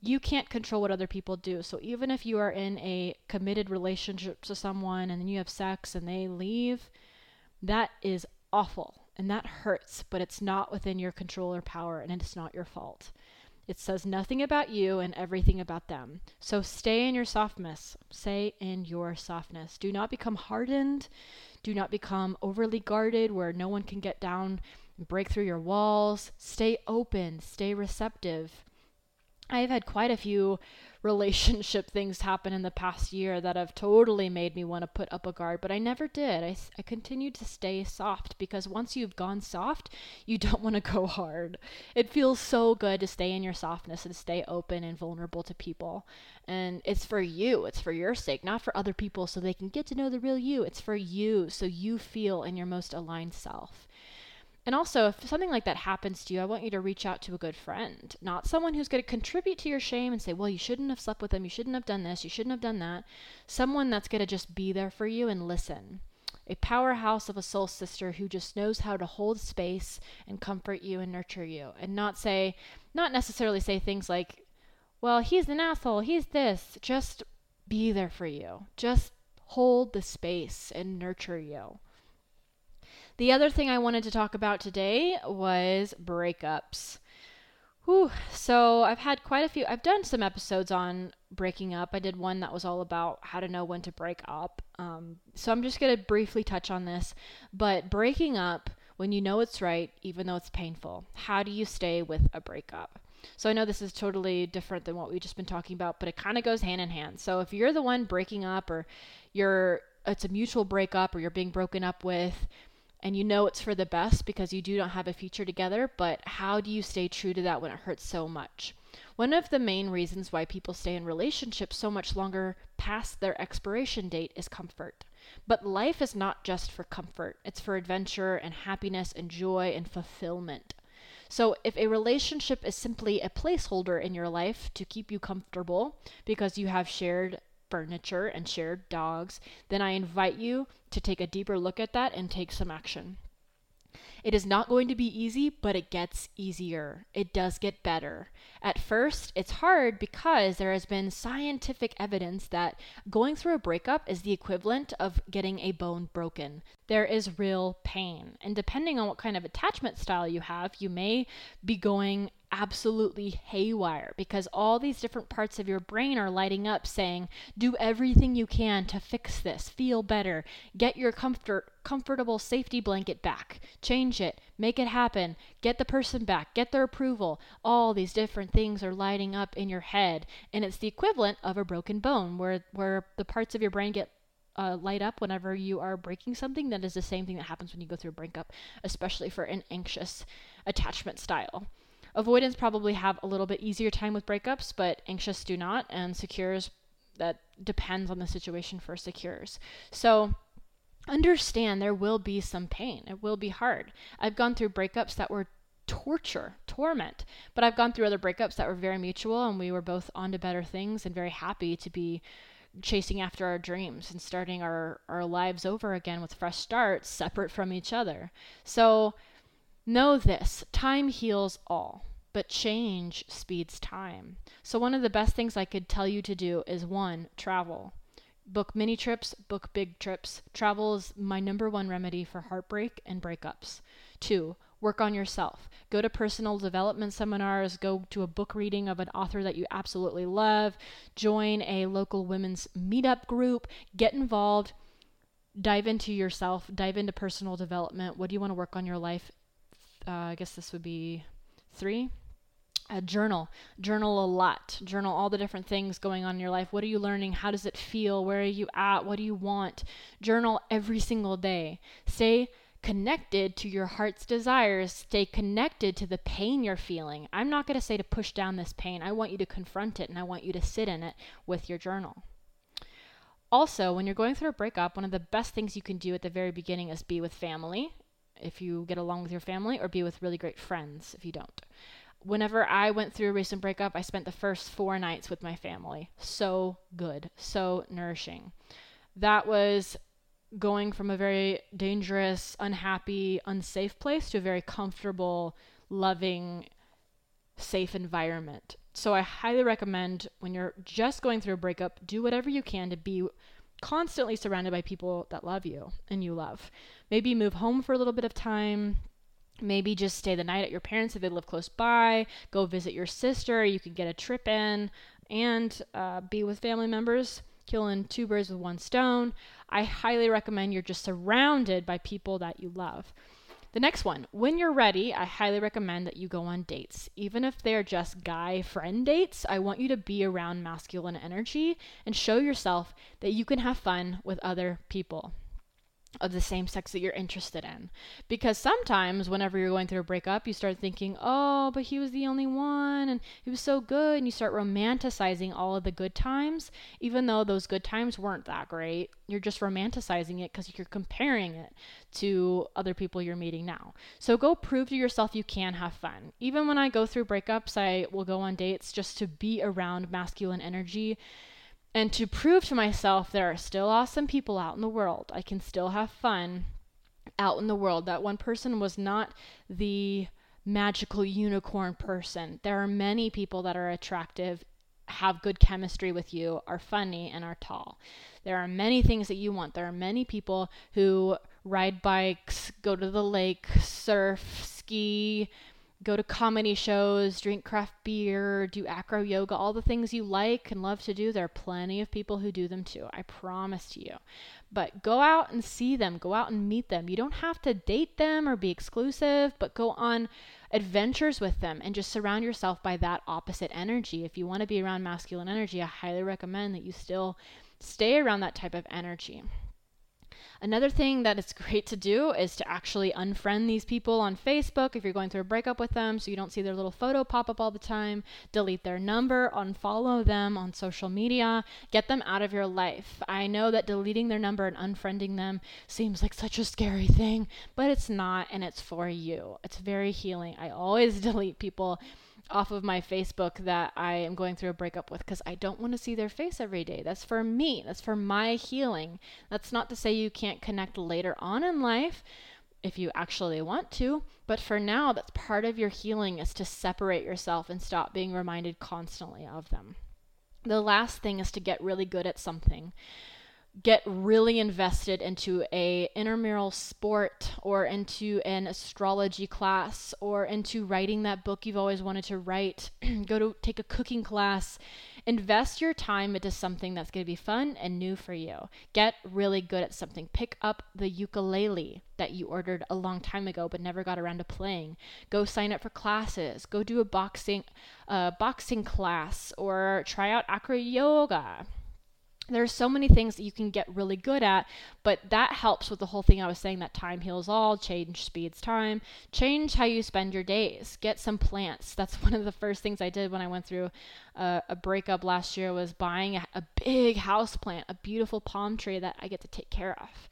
[0.00, 1.62] you can't control what other people do.
[1.62, 5.48] So even if you are in a committed relationship to someone and then you have
[5.50, 6.90] sex and they leave,
[7.62, 12.10] that is awful and that hurts, but it's not within your control or power, and
[12.10, 13.12] it's not your fault.
[13.66, 16.20] It says nothing about you and everything about them.
[16.40, 17.96] So stay in your softness.
[18.10, 19.78] Stay in your softness.
[19.78, 21.08] Do not become hardened.
[21.62, 24.60] Do not become overly guarded where no one can get down
[24.98, 26.32] break through your walls.
[26.36, 27.40] Stay open.
[27.40, 28.64] Stay receptive.
[29.50, 30.58] I've had quite a few
[31.02, 35.12] relationship things happen in the past year that have totally made me want to put
[35.12, 36.42] up a guard, but I never did.
[36.42, 39.90] I, I continued to stay soft because once you've gone soft,
[40.24, 41.58] you don't want to go hard.
[41.94, 45.54] It feels so good to stay in your softness and stay open and vulnerable to
[45.54, 46.06] people.
[46.48, 49.68] And it's for you, it's for your sake, not for other people so they can
[49.68, 50.62] get to know the real you.
[50.62, 53.86] It's for you so you feel in your most aligned self.
[54.66, 57.20] And also, if something like that happens to you, I want you to reach out
[57.22, 60.32] to a good friend, not someone who's going to contribute to your shame and say,
[60.32, 62.62] well, you shouldn't have slept with them, you shouldn't have done this, you shouldn't have
[62.62, 63.04] done that.
[63.46, 66.00] Someone that's going to just be there for you and listen.
[66.46, 70.82] A powerhouse of a soul sister who just knows how to hold space and comfort
[70.82, 72.56] you and nurture you and not say,
[72.94, 74.46] not necessarily say things like,
[75.00, 76.78] well, he's an asshole, he's this.
[76.80, 77.22] Just
[77.68, 78.66] be there for you.
[78.76, 79.12] Just
[79.46, 81.78] hold the space and nurture you.
[83.16, 86.98] The other thing I wanted to talk about today was breakups.
[87.84, 88.10] Whew.
[88.32, 89.64] So I've had quite a few.
[89.68, 91.90] I've done some episodes on breaking up.
[91.92, 94.62] I did one that was all about how to know when to break up.
[94.78, 97.14] Um, so I'm just going to briefly touch on this.
[97.52, 101.64] But breaking up when you know it's right, even though it's painful, how do you
[101.64, 102.98] stay with a breakup?
[103.36, 106.08] So I know this is totally different than what we've just been talking about, but
[106.08, 107.20] it kind of goes hand in hand.
[107.20, 108.86] So if you're the one breaking up or
[109.32, 112.46] you're it's a mutual breakup or you're being broken up with,
[113.04, 115.90] and you know it's for the best because you do not have a future together,
[115.98, 118.74] but how do you stay true to that when it hurts so much?
[119.16, 123.38] One of the main reasons why people stay in relationships so much longer past their
[123.40, 125.04] expiration date is comfort.
[125.46, 129.86] But life is not just for comfort, it's for adventure and happiness and joy and
[129.90, 130.72] fulfillment.
[131.28, 135.96] So, if a relationship is simply a placeholder in your life to keep you comfortable
[136.24, 141.26] because you have shared furniture and shared dogs, then I invite you to take a
[141.26, 143.16] deeper look at that and take some action.
[144.24, 147.04] It is not going to be easy, but it gets easier.
[147.12, 148.30] It does get better.
[148.62, 154.08] At first, it's hard because there has been scientific evidence that going through a breakup
[154.08, 156.62] is the equivalent of getting a bone broken.
[156.86, 158.38] There is real pain.
[158.40, 161.26] And depending on what kind of attachment style you have, you may
[161.62, 166.86] be going absolutely haywire because all these different parts of your brain are lighting up
[166.86, 170.44] saying, do everything you can to fix this, feel better,
[170.76, 176.24] get your comfort comfortable safety blanket back, change it, make it happen, get the person
[176.24, 177.40] back, get their approval.
[177.62, 181.58] All these different things are lighting up in your head, and it's the equivalent of
[181.58, 184.10] a broken bone where where the parts of your brain get
[184.56, 186.70] uh, light up whenever you are breaking something.
[186.70, 188.52] That is the same thing that happens when you go through a breakup,
[188.84, 190.24] especially for an anxious
[190.66, 191.66] attachment style.
[192.14, 196.16] Avoidance probably have a little bit easier time with breakups, but anxious do not, and
[196.16, 196.70] secures
[197.18, 199.58] that depends on the situation for secures.
[199.90, 200.34] So
[201.08, 203.04] understand there will be some pain.
[203.06, 203.92] It will be hard.
[204.18, 205.46] I've gone through breakups that were
[205.86, 207.24] torture, torment,
[207.54, 210.32] but I've gone through other breakups that were very mutual and we were both on
[210.32, 212.22] to better things and very happy to be
[212.82, 217.50] chasing after our dreams and starting our, our lives over again with fresh starts separate
[217.50, 218.30] from each other.
[218.64, 219.14] So
[219.86, 224.38] Know this time heals all, but change speeds time.
[224.62, 227.92] So, one of the best things I could tell you to do is one, travel.
[228.46, 230.40] Book mini trips, book big trips.
[230.54, 233.82] Travel is my number one remedy for heartbreak and breakups.
[234.20, 235.68] Two, work on yourself.
[235.90, 239.66] Go to personal development seminars, go to a book reading of an author that you
[239.70, 240.78] absolutely love,
[241.14, 244.72] join a local women's meetup group, get involved,
[245.60, 248.16] dive into yourself, dive into personal development.
[248.16, 249.30] What do you want to work on your life?
[250.06, 251.24] Uh, I guess this would be
[251.72, 252.10] three.
[252.90, 253.48] A journal.
[253.80, 254.78] Journal a lot.
[254.84, 256.68] Journal all the different things going on in your life.
[256.70, 257.32] What are you learning?
[257.32, 258.24] How does it feel?
[258.24, 259.06] Where are you at?
[259.06, 259.84] What do you want?
[260.20, 261.80] Journal every single day.
[262.06, 262.48] Stay
[262.82, 264.92] connected to your heart's desires.
[264.92, 267.26] Stay connected to the pain you're feeling.
[267.32, 269.00] I'm not going to say to push down this pain.
[269.00, 271.14] I want you to confront it and I want you to sit in it
[271.46, 272.24] with your journal.
[273.50, 276.12] Also, when you're going through a breakup, one of the best things you can do
[276.12, 277.94] at the very beginning is be with family
[278.40, 281.32] if you get along with your family, or be with really great friends if you
[281.32, 281.60] don't.
[282.22, 285.56] Whenever I went through a recent breakup, I spent the first four nights with my
[285.56, 286.10] family.
[286.16, 288.52] So good, so nourishing.
[289.16, 289.96] That was
[290.58, 295.56] going from a very dangerous, unhappy, unsafe place to a very comfortable,
[295.90, 296.66] loving,
[297.56, 298.76] safe environment.
[298.92, 302.90] So I highly recommend when you're just going through a breakup, do whatever you can
[302.90, 303.26] to be
[303.84, 306.70] constantly surrounded by people that love you and you love.
[307.10, 308.96] Maybe move home for a little bit of time.
[309.60, 312.26] Maybe just stay the night at your parents if they live close by.
[312.50, 313.62] Go visit your sister.
[313.62, 314.90] You can get a trip in
[315.28, 319.34] and uh, be with family members, killing two birds with one stone.
[319.68, 323.12] I highly recommend you're just surrounded by people that you love.
[323.74, 327.10] The next one, when you're ready, I highly recommend that you go on dates.
[327.16, 331.76] Even if they're just guy friend dates, I want you to be around masculine energy
[332.06, 335.32] and show yourself that you can have fun with other people
[336.20, 337.90] of the same sex that you're interested in.
[338.28, 342.10] Because sometimes, whenever you're going through a breakup, you start thinking, oh, but he was
[342.10, 344.18] the only one and he was so good.
[344.18, 348.44] And you start romanticizing all of the good times, even though those good times weren't
[348.46, 349.10] that great.
[349.26, 351.72] You're just romanticizing it because you're comparing it
[352.14, 353.94] to other people you're meeting now.
[354.18, 356.32] So go prove to yourself you can have fun.
[356.40, 360.10] Even when I go through breakups, I will go on dates just to be around
[360.10, 361.18] masculine energy
[361.94, 365.30] and to prove to myself there are still awesome people out in the world.
[365.32, 366.64] I can still have fun
[367.38, 368.06] out in the world.
[368.06, 369.32] That one person was not
[369.70, 370.26] the
[370.64, 372.60] magical unicorn person.
[372.62, 374.64] There are many people that are attractive,
[375.06, 377.98] have good chemistry with you, are funny, and are tall.
[378.44, 379.74] There are many things that you want.
[379.74, 385.50] There are many people who ride bikes, go to the lake, surf, ski,
[386.04, 390.70] go to comedy shows, drink craft beer, do acro yoga, all the things you like
[390.70, 391.32] and love to do.
[391.32, 393.08] There are plenty of people who do them too.
[393.12, 394.16] I promise to you.
[394.70, 397.08] But go out and see them, go out and meet them.
[397.08, 400.28] You don't have to date them or be exclusive, but go on
[400.70, 404.24] adventures with them and just surround yourself by that opposite energy.
[404.24, 407.38] If you want to be around masculine energy, I highly recommend that you still
[407.80, 409.42] stay around that type of energy.
[410.60, 414.96] Another thing that it's great to do is to actually unfriend these people on Facebook
[414.96, 417.24] if you're going through a breakup with them so you don't see their little photo
[417.24, 418.24] pop up all the time.
[418.52, 423.22] Delete their number, unfollow them on social media, get them out of your life.
[423.28, 427.48] I know that deleting their number and unfriending them seems like such a scary thing,
[427.76, 429.58] but it's not and it's for you.
[429.64, 430.56] It's very healing.
[430.58, 432.00] I always delete people
[432.50, 435.80] off of my Facebook that I am going through a breakup with because I don't
[435.80, 437.02] want to see their face every day.
[437.04, 439.18] That's for me, that's for my healing.
[439.50, 442.22] That's not to say you can't connect later on in life
[442.82, 446.66] if you actually want to, but for now, that's part of your healing is to
[446.66, 449.96] separate yourself and stop being reminded constantly of them.
[450.64, 452.92] The last thing is to get really good at something
[453.82, 461.24] get really invested into a intramural sport or into an astrology class or into writing
[461.24, 462.90] that book you've always wanted to write
[463.26, 464.78] go to take a cooking class
[465.26, 468.68] invest your time into something that's going to be fun and new for you.
[468.92, 470.28] Get really good at something.
[470.32, 474.38] Pick up the ukulele that you ordered a long time ago but never got around
[474.38, 474.96] to playing.
[475.30, 476.66] Go sign up for classes.
[476.66, 477.64] Go do a boxing
[478.06, 481.66] uh, boxing class or try out acro yoga
[482.48, 484.66] there's so many things that you can get really good at,
[485.02, 488.24] but that helps with the whole thing I was saying that time heals all, change
[488.24, 489.00] speeds time,
[489.32, 491.94] change how you spend your days, get some plants.
[491.94, 493.90] That's one of the first things I did when I went through
[494.36, 498.76] a, a breakup last year was buying a, a big house plant, a beautiful palm
[498.76, 500.28] tree that I get to take care of.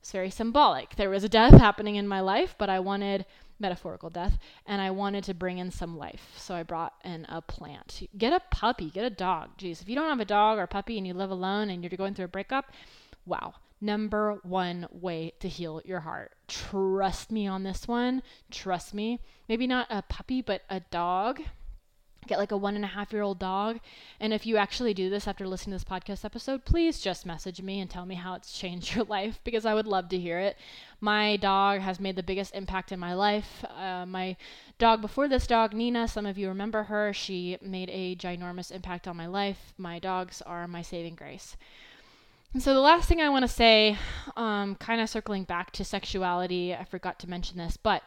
[0.00, 0.96] It's very symbolic.
[0.96, 3.26] There was a death happening in my life, but I wanted
[3.60, 6.32] metaphorical death, and I wanted to bring in some life.
[6.36, 8.08] So I brought in a plant.
[8.16, 9.50] Get a puppy, get a dog.
[9.58, 11.82] Jeez, if you don't have a dog or a puppy and you live alone and
[11.82, 12.72] you're going through a breakup,
[13.26, 13.54] wow.
[13.82, 16.32] Number one way to heal your heart.
[16.48, 18.22] Trust me on this one.
[18.50, 19.20] Trust me.
[19.48, 21.40] Maybe not a puppy, but a dog
[22.26, 23.80] get like a one and a half year old dog.
[24.18, 27.62] And if you actually do this after listening to this podcast episode, please just message
[27.62, 30.38] me and tell me how it's changed your life because I would love to hear
[30.38, 30.56] it.
[31.00, 33.64] My dog has made the biggest impact in my life.
[33.64, 34.36] Uh, my
[34.78, 39.08] dog before this dog, Nina, some of you remember her, she made a ginormous impact
[39.08, 39.72] on my life.
[39.78, 41.56] My dogs are my saving grace.
[42.52, 43.96] And so the last thing I want to say,
[44.36, 48.02] um, kind of circling back to sexuality, I forgot to mention this, but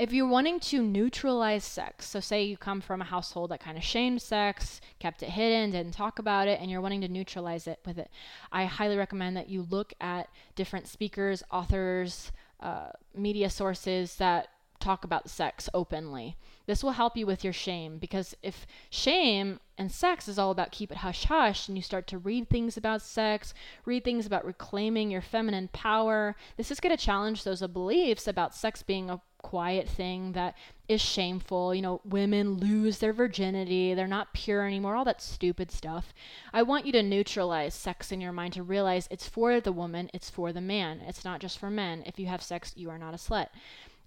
[0.00, 3.76] if you're wanting to neutralize sex, so say you come from a household that kind
[3.76, 7.66] of shamed sex, kept it hidden, didn't talk about it, and you're wanting to neutralize
[7.66, 8.10] it with it,
[8.50, 14.48] I highly recommend that you look at different speakers, authors, uh, media sources that
[14.78, 16.38] talk about sex openly.
[16.64, 20.72] This will help you with your shame because if shame and sex is all about
[20.72, 23.52] keep it hush hush and you start to read things about sex,
[23.84, 28.54] read things about reclaiming your feminine power, this is going to challenge those beliefs about
[28.54, 30.56] sex being a quiet thing that
[30.88, 31.74] is shameful.
[31.74, 36.12] You know, women lose their virginity, they're not pure anymore, all that stupid stuff.
[36.52, 40.10] I want you to neutralize sex in your mind to realize it's for the woman,
[40.12, 41.00] it's for the man.
[41.06, 42.02] It's not just for men.
[42.06, 43.48] If you have sex, you are not a slut.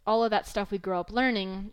[0.06, 1.72] All of that stuff we grow up learning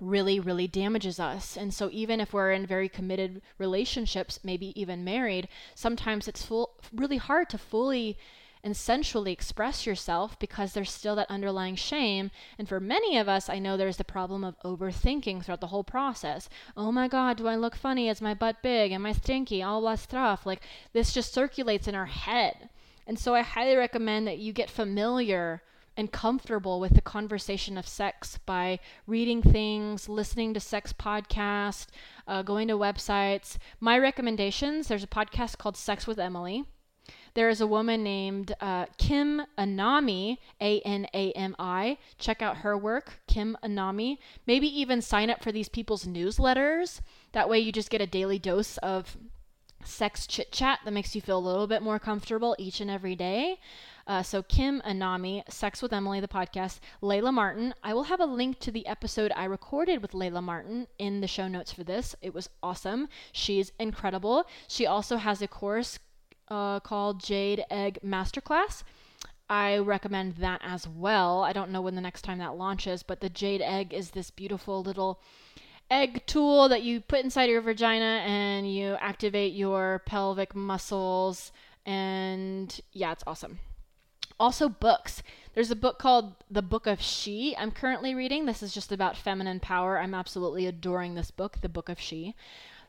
[0.00, 1.56] really, really damages us.
[1.56, 6.74] And so, even if we're in very committed relationships, maybe even married, sometimes it's full,
[6.92, 8.16] really hard to fully
[8.62, 12.30] and sensually express yourself because there's still that underlying shame.
[12.58, 15.84] And for many of us, I know there's the problem of overthinking throughout the whole
[15.84, 16.48] process.
[16.76, 18.08] Oh my God, do I look funny?
[18.08, 18.92] Is my butt big?
[18.92, 19.62] Am I stinky?
[19.62, 20.44] All that stuff.
[20.46, 22.68] Like this just circulates in our head.
[23.06, 25.62] And so I highly recommend that you get familiar
[25.96, 31.86] and comfortable with the conversation of sex by reading things, listening to sex podcasts,
[32.28, 33.56] uh, going to websites.
[33.80, 36.64] My recommendations there's a podcast called Sex with Emily
[37.38, 41.96] there is a woman named uh, Kim Anami, A N A M I.
[42.18, 44.18] Check out her work, Kim Anami.
[44.44, 47.00] Maybe even sign up for these people's newsletters.
[47.30, 49.16] That way, you just get a daily dose of
[49.84, 53.14] sex chit chat that makes you feel a little bit more comfortable each and every
[53.14, 53.60] day.
[54.08, 57.72] Uh, so, Kim Anami, Sex with Emily, the podcast, Layla Martin.
[57.84, 61.28] I will have a link to the episode I recorded with Layla Martin in the
[61.28, 62.16] show notes for this.
[62.20, 63.08] It was awesome.
[63.30, 64.44] She's incredible.
[64.66, 66.00] She also has a course
[66.50, 68.82] uh, called Jade Egg Masterclass.
[69.50, 71.42] I recommend that as well.
[71.42, 74.30] I don't know when the next time that launches, but the Jade Egg is this
[74.30, 75.20] beautiful little
[75.90, 81.50] egg tool that you put inside your vagina and you activate your pelvic muscles.
[81.86, 83.58] And yeah, it's awesome.
[84.38, 85.22] Also, books.
[85.54, 88.46] There's a book called The Book of She I'm currently reading.
[88.46, 89.98] This is just about feminine power.
[89.98, 92.36] I'm absolutely adoring this book, The Book of She.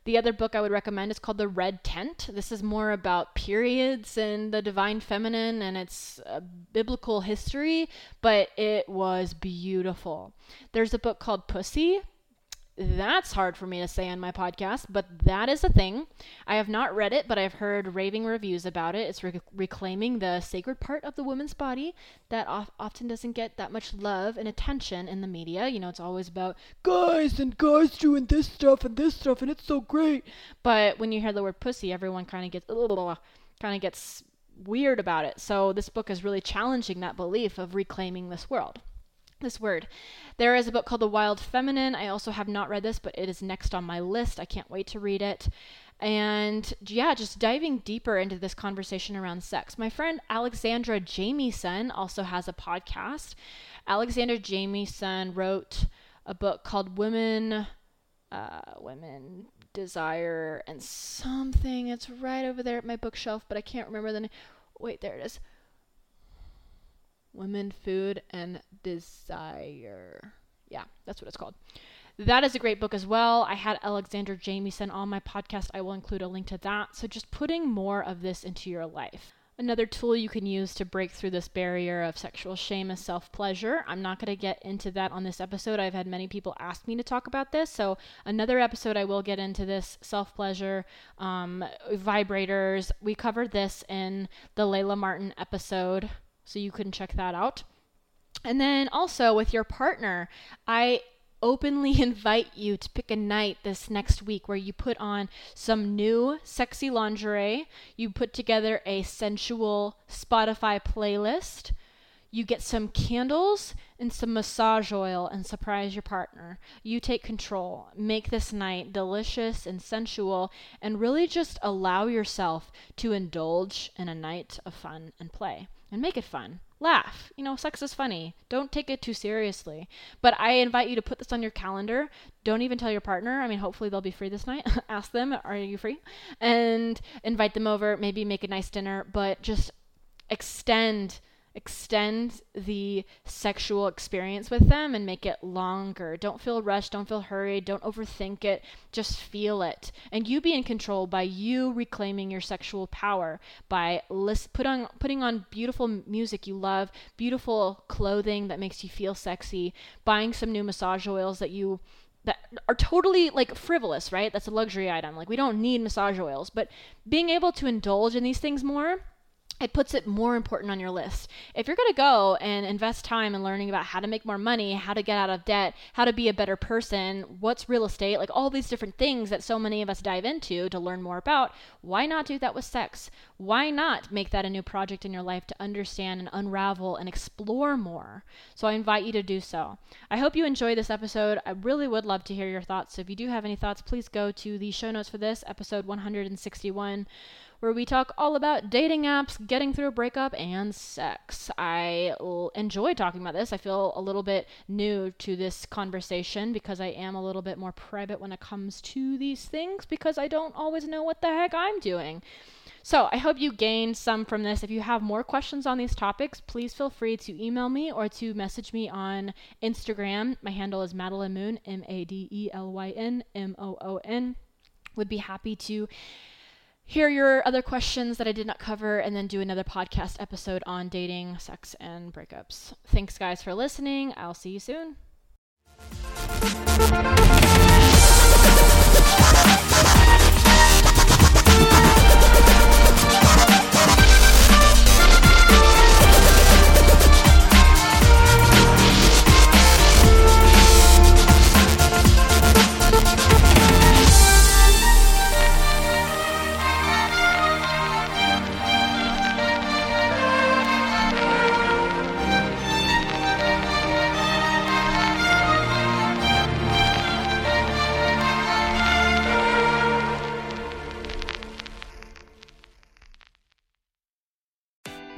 [0.10, 2.32] The other book I would recommend is called The Red Tent.
[2.34, 6.40] This is more about periods and the divine feminine and its uh,
[6.74, 7.88] biblical history,
[8.20, 10.34] but it was beautiful.
[10.72, 12.02] There's a book called Pussy.
[12.82, 16.08] That's hard for me to say on my podcast, but that is a thing.
[16.48, 19.10] I have not read it, but I've heard raving reviews about it.
[19.10, 21.94] It's re- reclaiming the sacred part of the woman's body
[22.30, 25.68] that of- often doesn't get that much love and attention in the media.
[25.68, 29.52] You know, it's always about guys and guys doing this stuff and this stuff, and
[29.52, 30.24] it's so great.
[30.64, 32.68] But when you hear the word pussy, everyone kind of gets
[33.60, 34.24] kind of gets
[34.66, 35.42] weird about it.
[35.42, 38.80] So this book is really challenging that belief of reclaiming this world
[39.40, 39.88] this word.
[40.38, 41.96] There is a book called The Wild Feminine.
[41.96, 44.40] I also have not read this, but it is next on my list.
[44.40, 45.50] I can't wait to read it.
[46.00, 49.78] And yeah, just diving deeper into this conversation around sex.
[49.78, 53.36] My friend Alexandra Jamieson also has a podcast.
[53.88, 55.86] Alexandra Jamieson wrote
[56.26, 57.68] a book called Women,
[58.32, 61.88] uh, Women Desire and something.
[61.88, 64.30] It's right over there at my bookshelf, but I can't remember the name.
[64.80, 65.40] Wait, there it is.
[67.34, 70.34] Women, Food, and Desire.
[70.70, 71.56] Yeah, that's what it's called.
[72.18, 73.44] That is a great book as well.
[73.44, 75.70] I had Alexandra Jamieson on my podcast.
[75.74, 76.96] I will include a link to that.
[76.96, 79.34] So, just putting more of this into your life.
[79.58, 83.32] Another tool you can use to break through this barrier of sexual shame is self
[83.32, 83.86] pleasure.
[83.88, 85.80] I'm not going to get into that on this episode.
[85.80, 87.70] I've had many people ask me to talk about this.
[87.70, 90.86] So, another episode, I will get into this self pleasure,
[91.18, 91.64] um,
[91.94, 92.92] vibrators.
[93.00, 96.10] We covered this in the Layla Martin episode
[96.50, 97.62] so you can check that out.
[98.44, 100.30] And then also with your partner,
[100.68, 101.02] I
[101.44, 105.96] openly invite you to pick a night this next week where you put on some
[105.96, 111.72] new sexy lingerie, you put together a sensual Spotify playlist,
[112.32, 116.58] you get some candles and some massage oil and surprise your partner.
[116.82, 117.90] You take control.
[117.96, 124.16] Make this night delicious and sensual and really just allow yourself to indulge in a
[124.16, 126.60] night of fun and play and make it fun.
[126.80, 127.32] Laugh.
[127.36, 128.36] You know, sex is funny.
[128.48, 129.90] Don't take it too seriously.
[130.22, 132.10] But I invite you to put this on your calendar.
[132.44, 133.42] Don't even tell your partner.
[133.42, 134.66] I mean, hopefully they'll be free this night.
[134.90, 136.00] Ask them, are you free?
[136.40, 137.98] And invite them over.
[137.98, 139.72] Maybe make a nice dinner, but just
[140.30, 141.20] extend
[141.60, 146.16] extend the sexual experience with them and make it longer.
[146.16, 149.92] Don't feel rushed, don't feel hurried, don't overthink it, just feel it.
[150.10, 154.88] And you be in control by you reclaiming your sexual power by list, put on
[155.00, 159.74] putting on beautiful music you love, beautiful clothing that makes you feel sexy,
[160.06, 161.82] buying some new massage oils that you
[162.24, 162.38] that
[162.70, 164.32] are totally like frivolous, right?
[164.32, 165.18] That's a luxury item.
[165.18, 166.70] Like we don't need massage oils, but
[167.08, 169.02] being able to indulge in these things more
[169.60, 171.30] it puts it more important on your list.
[171.54, 174.38] If you're going to go and invest time in learning about how to make more
[174.38, 177.84] money, how to get out of debt, how to be a better person, what's real
[177.84, 181.02] estate, like all these different things that so many of us dive into to learn
[181.02, 183.12] more about, why not do that with sex?
[183.36, 187.10] Why not make that a new project in your life to understand and unravel and
[187.10, 188.24] explore more?
[188.56, 189.78] So I invite you to do so.
[190.10, 191.40] I hope you enjoyed this episode.
[191.46, 192.96] I really would love to hear your thoughts.
[192.96, 195.44] So if you do have any thoughts, please go to the show notes for this,
[195.48, 197.08] episode 161
[197.60, 201.52] where we talk all about dating apps, getting through a breakup, and sex.
[201.58, 203.52] I l- enjoy talking about this.
[203.52, 207.58] I feel a little bit new to this conversation because I am a little bit
[207.58, 211.28] more private when it comes to these things because I don't always know what the
[211.28, 212.22] heck I'm doing.
[212.82, 214.64] So I hope you gained some from this.
[214.64, 218.08] If you have more questions on these topics, please feel free to email me or
[218.10, 220.38] to message me on Instagram.
[220.42, 223.98] My handle is Madelyn Moon, M A D E L Y N M O O
[224.04, 224.38] N.
[224.96, 225.88] Would be happy to
[226.90, 230.64] hear your other questions that I did not cover, and then do another podcast episode
[230.66, 232.74] on dating, sex, and breakups.
[232.88, 234.12] Thanks, guys, for listening.
[234.18, 234.96] I'll see you soon.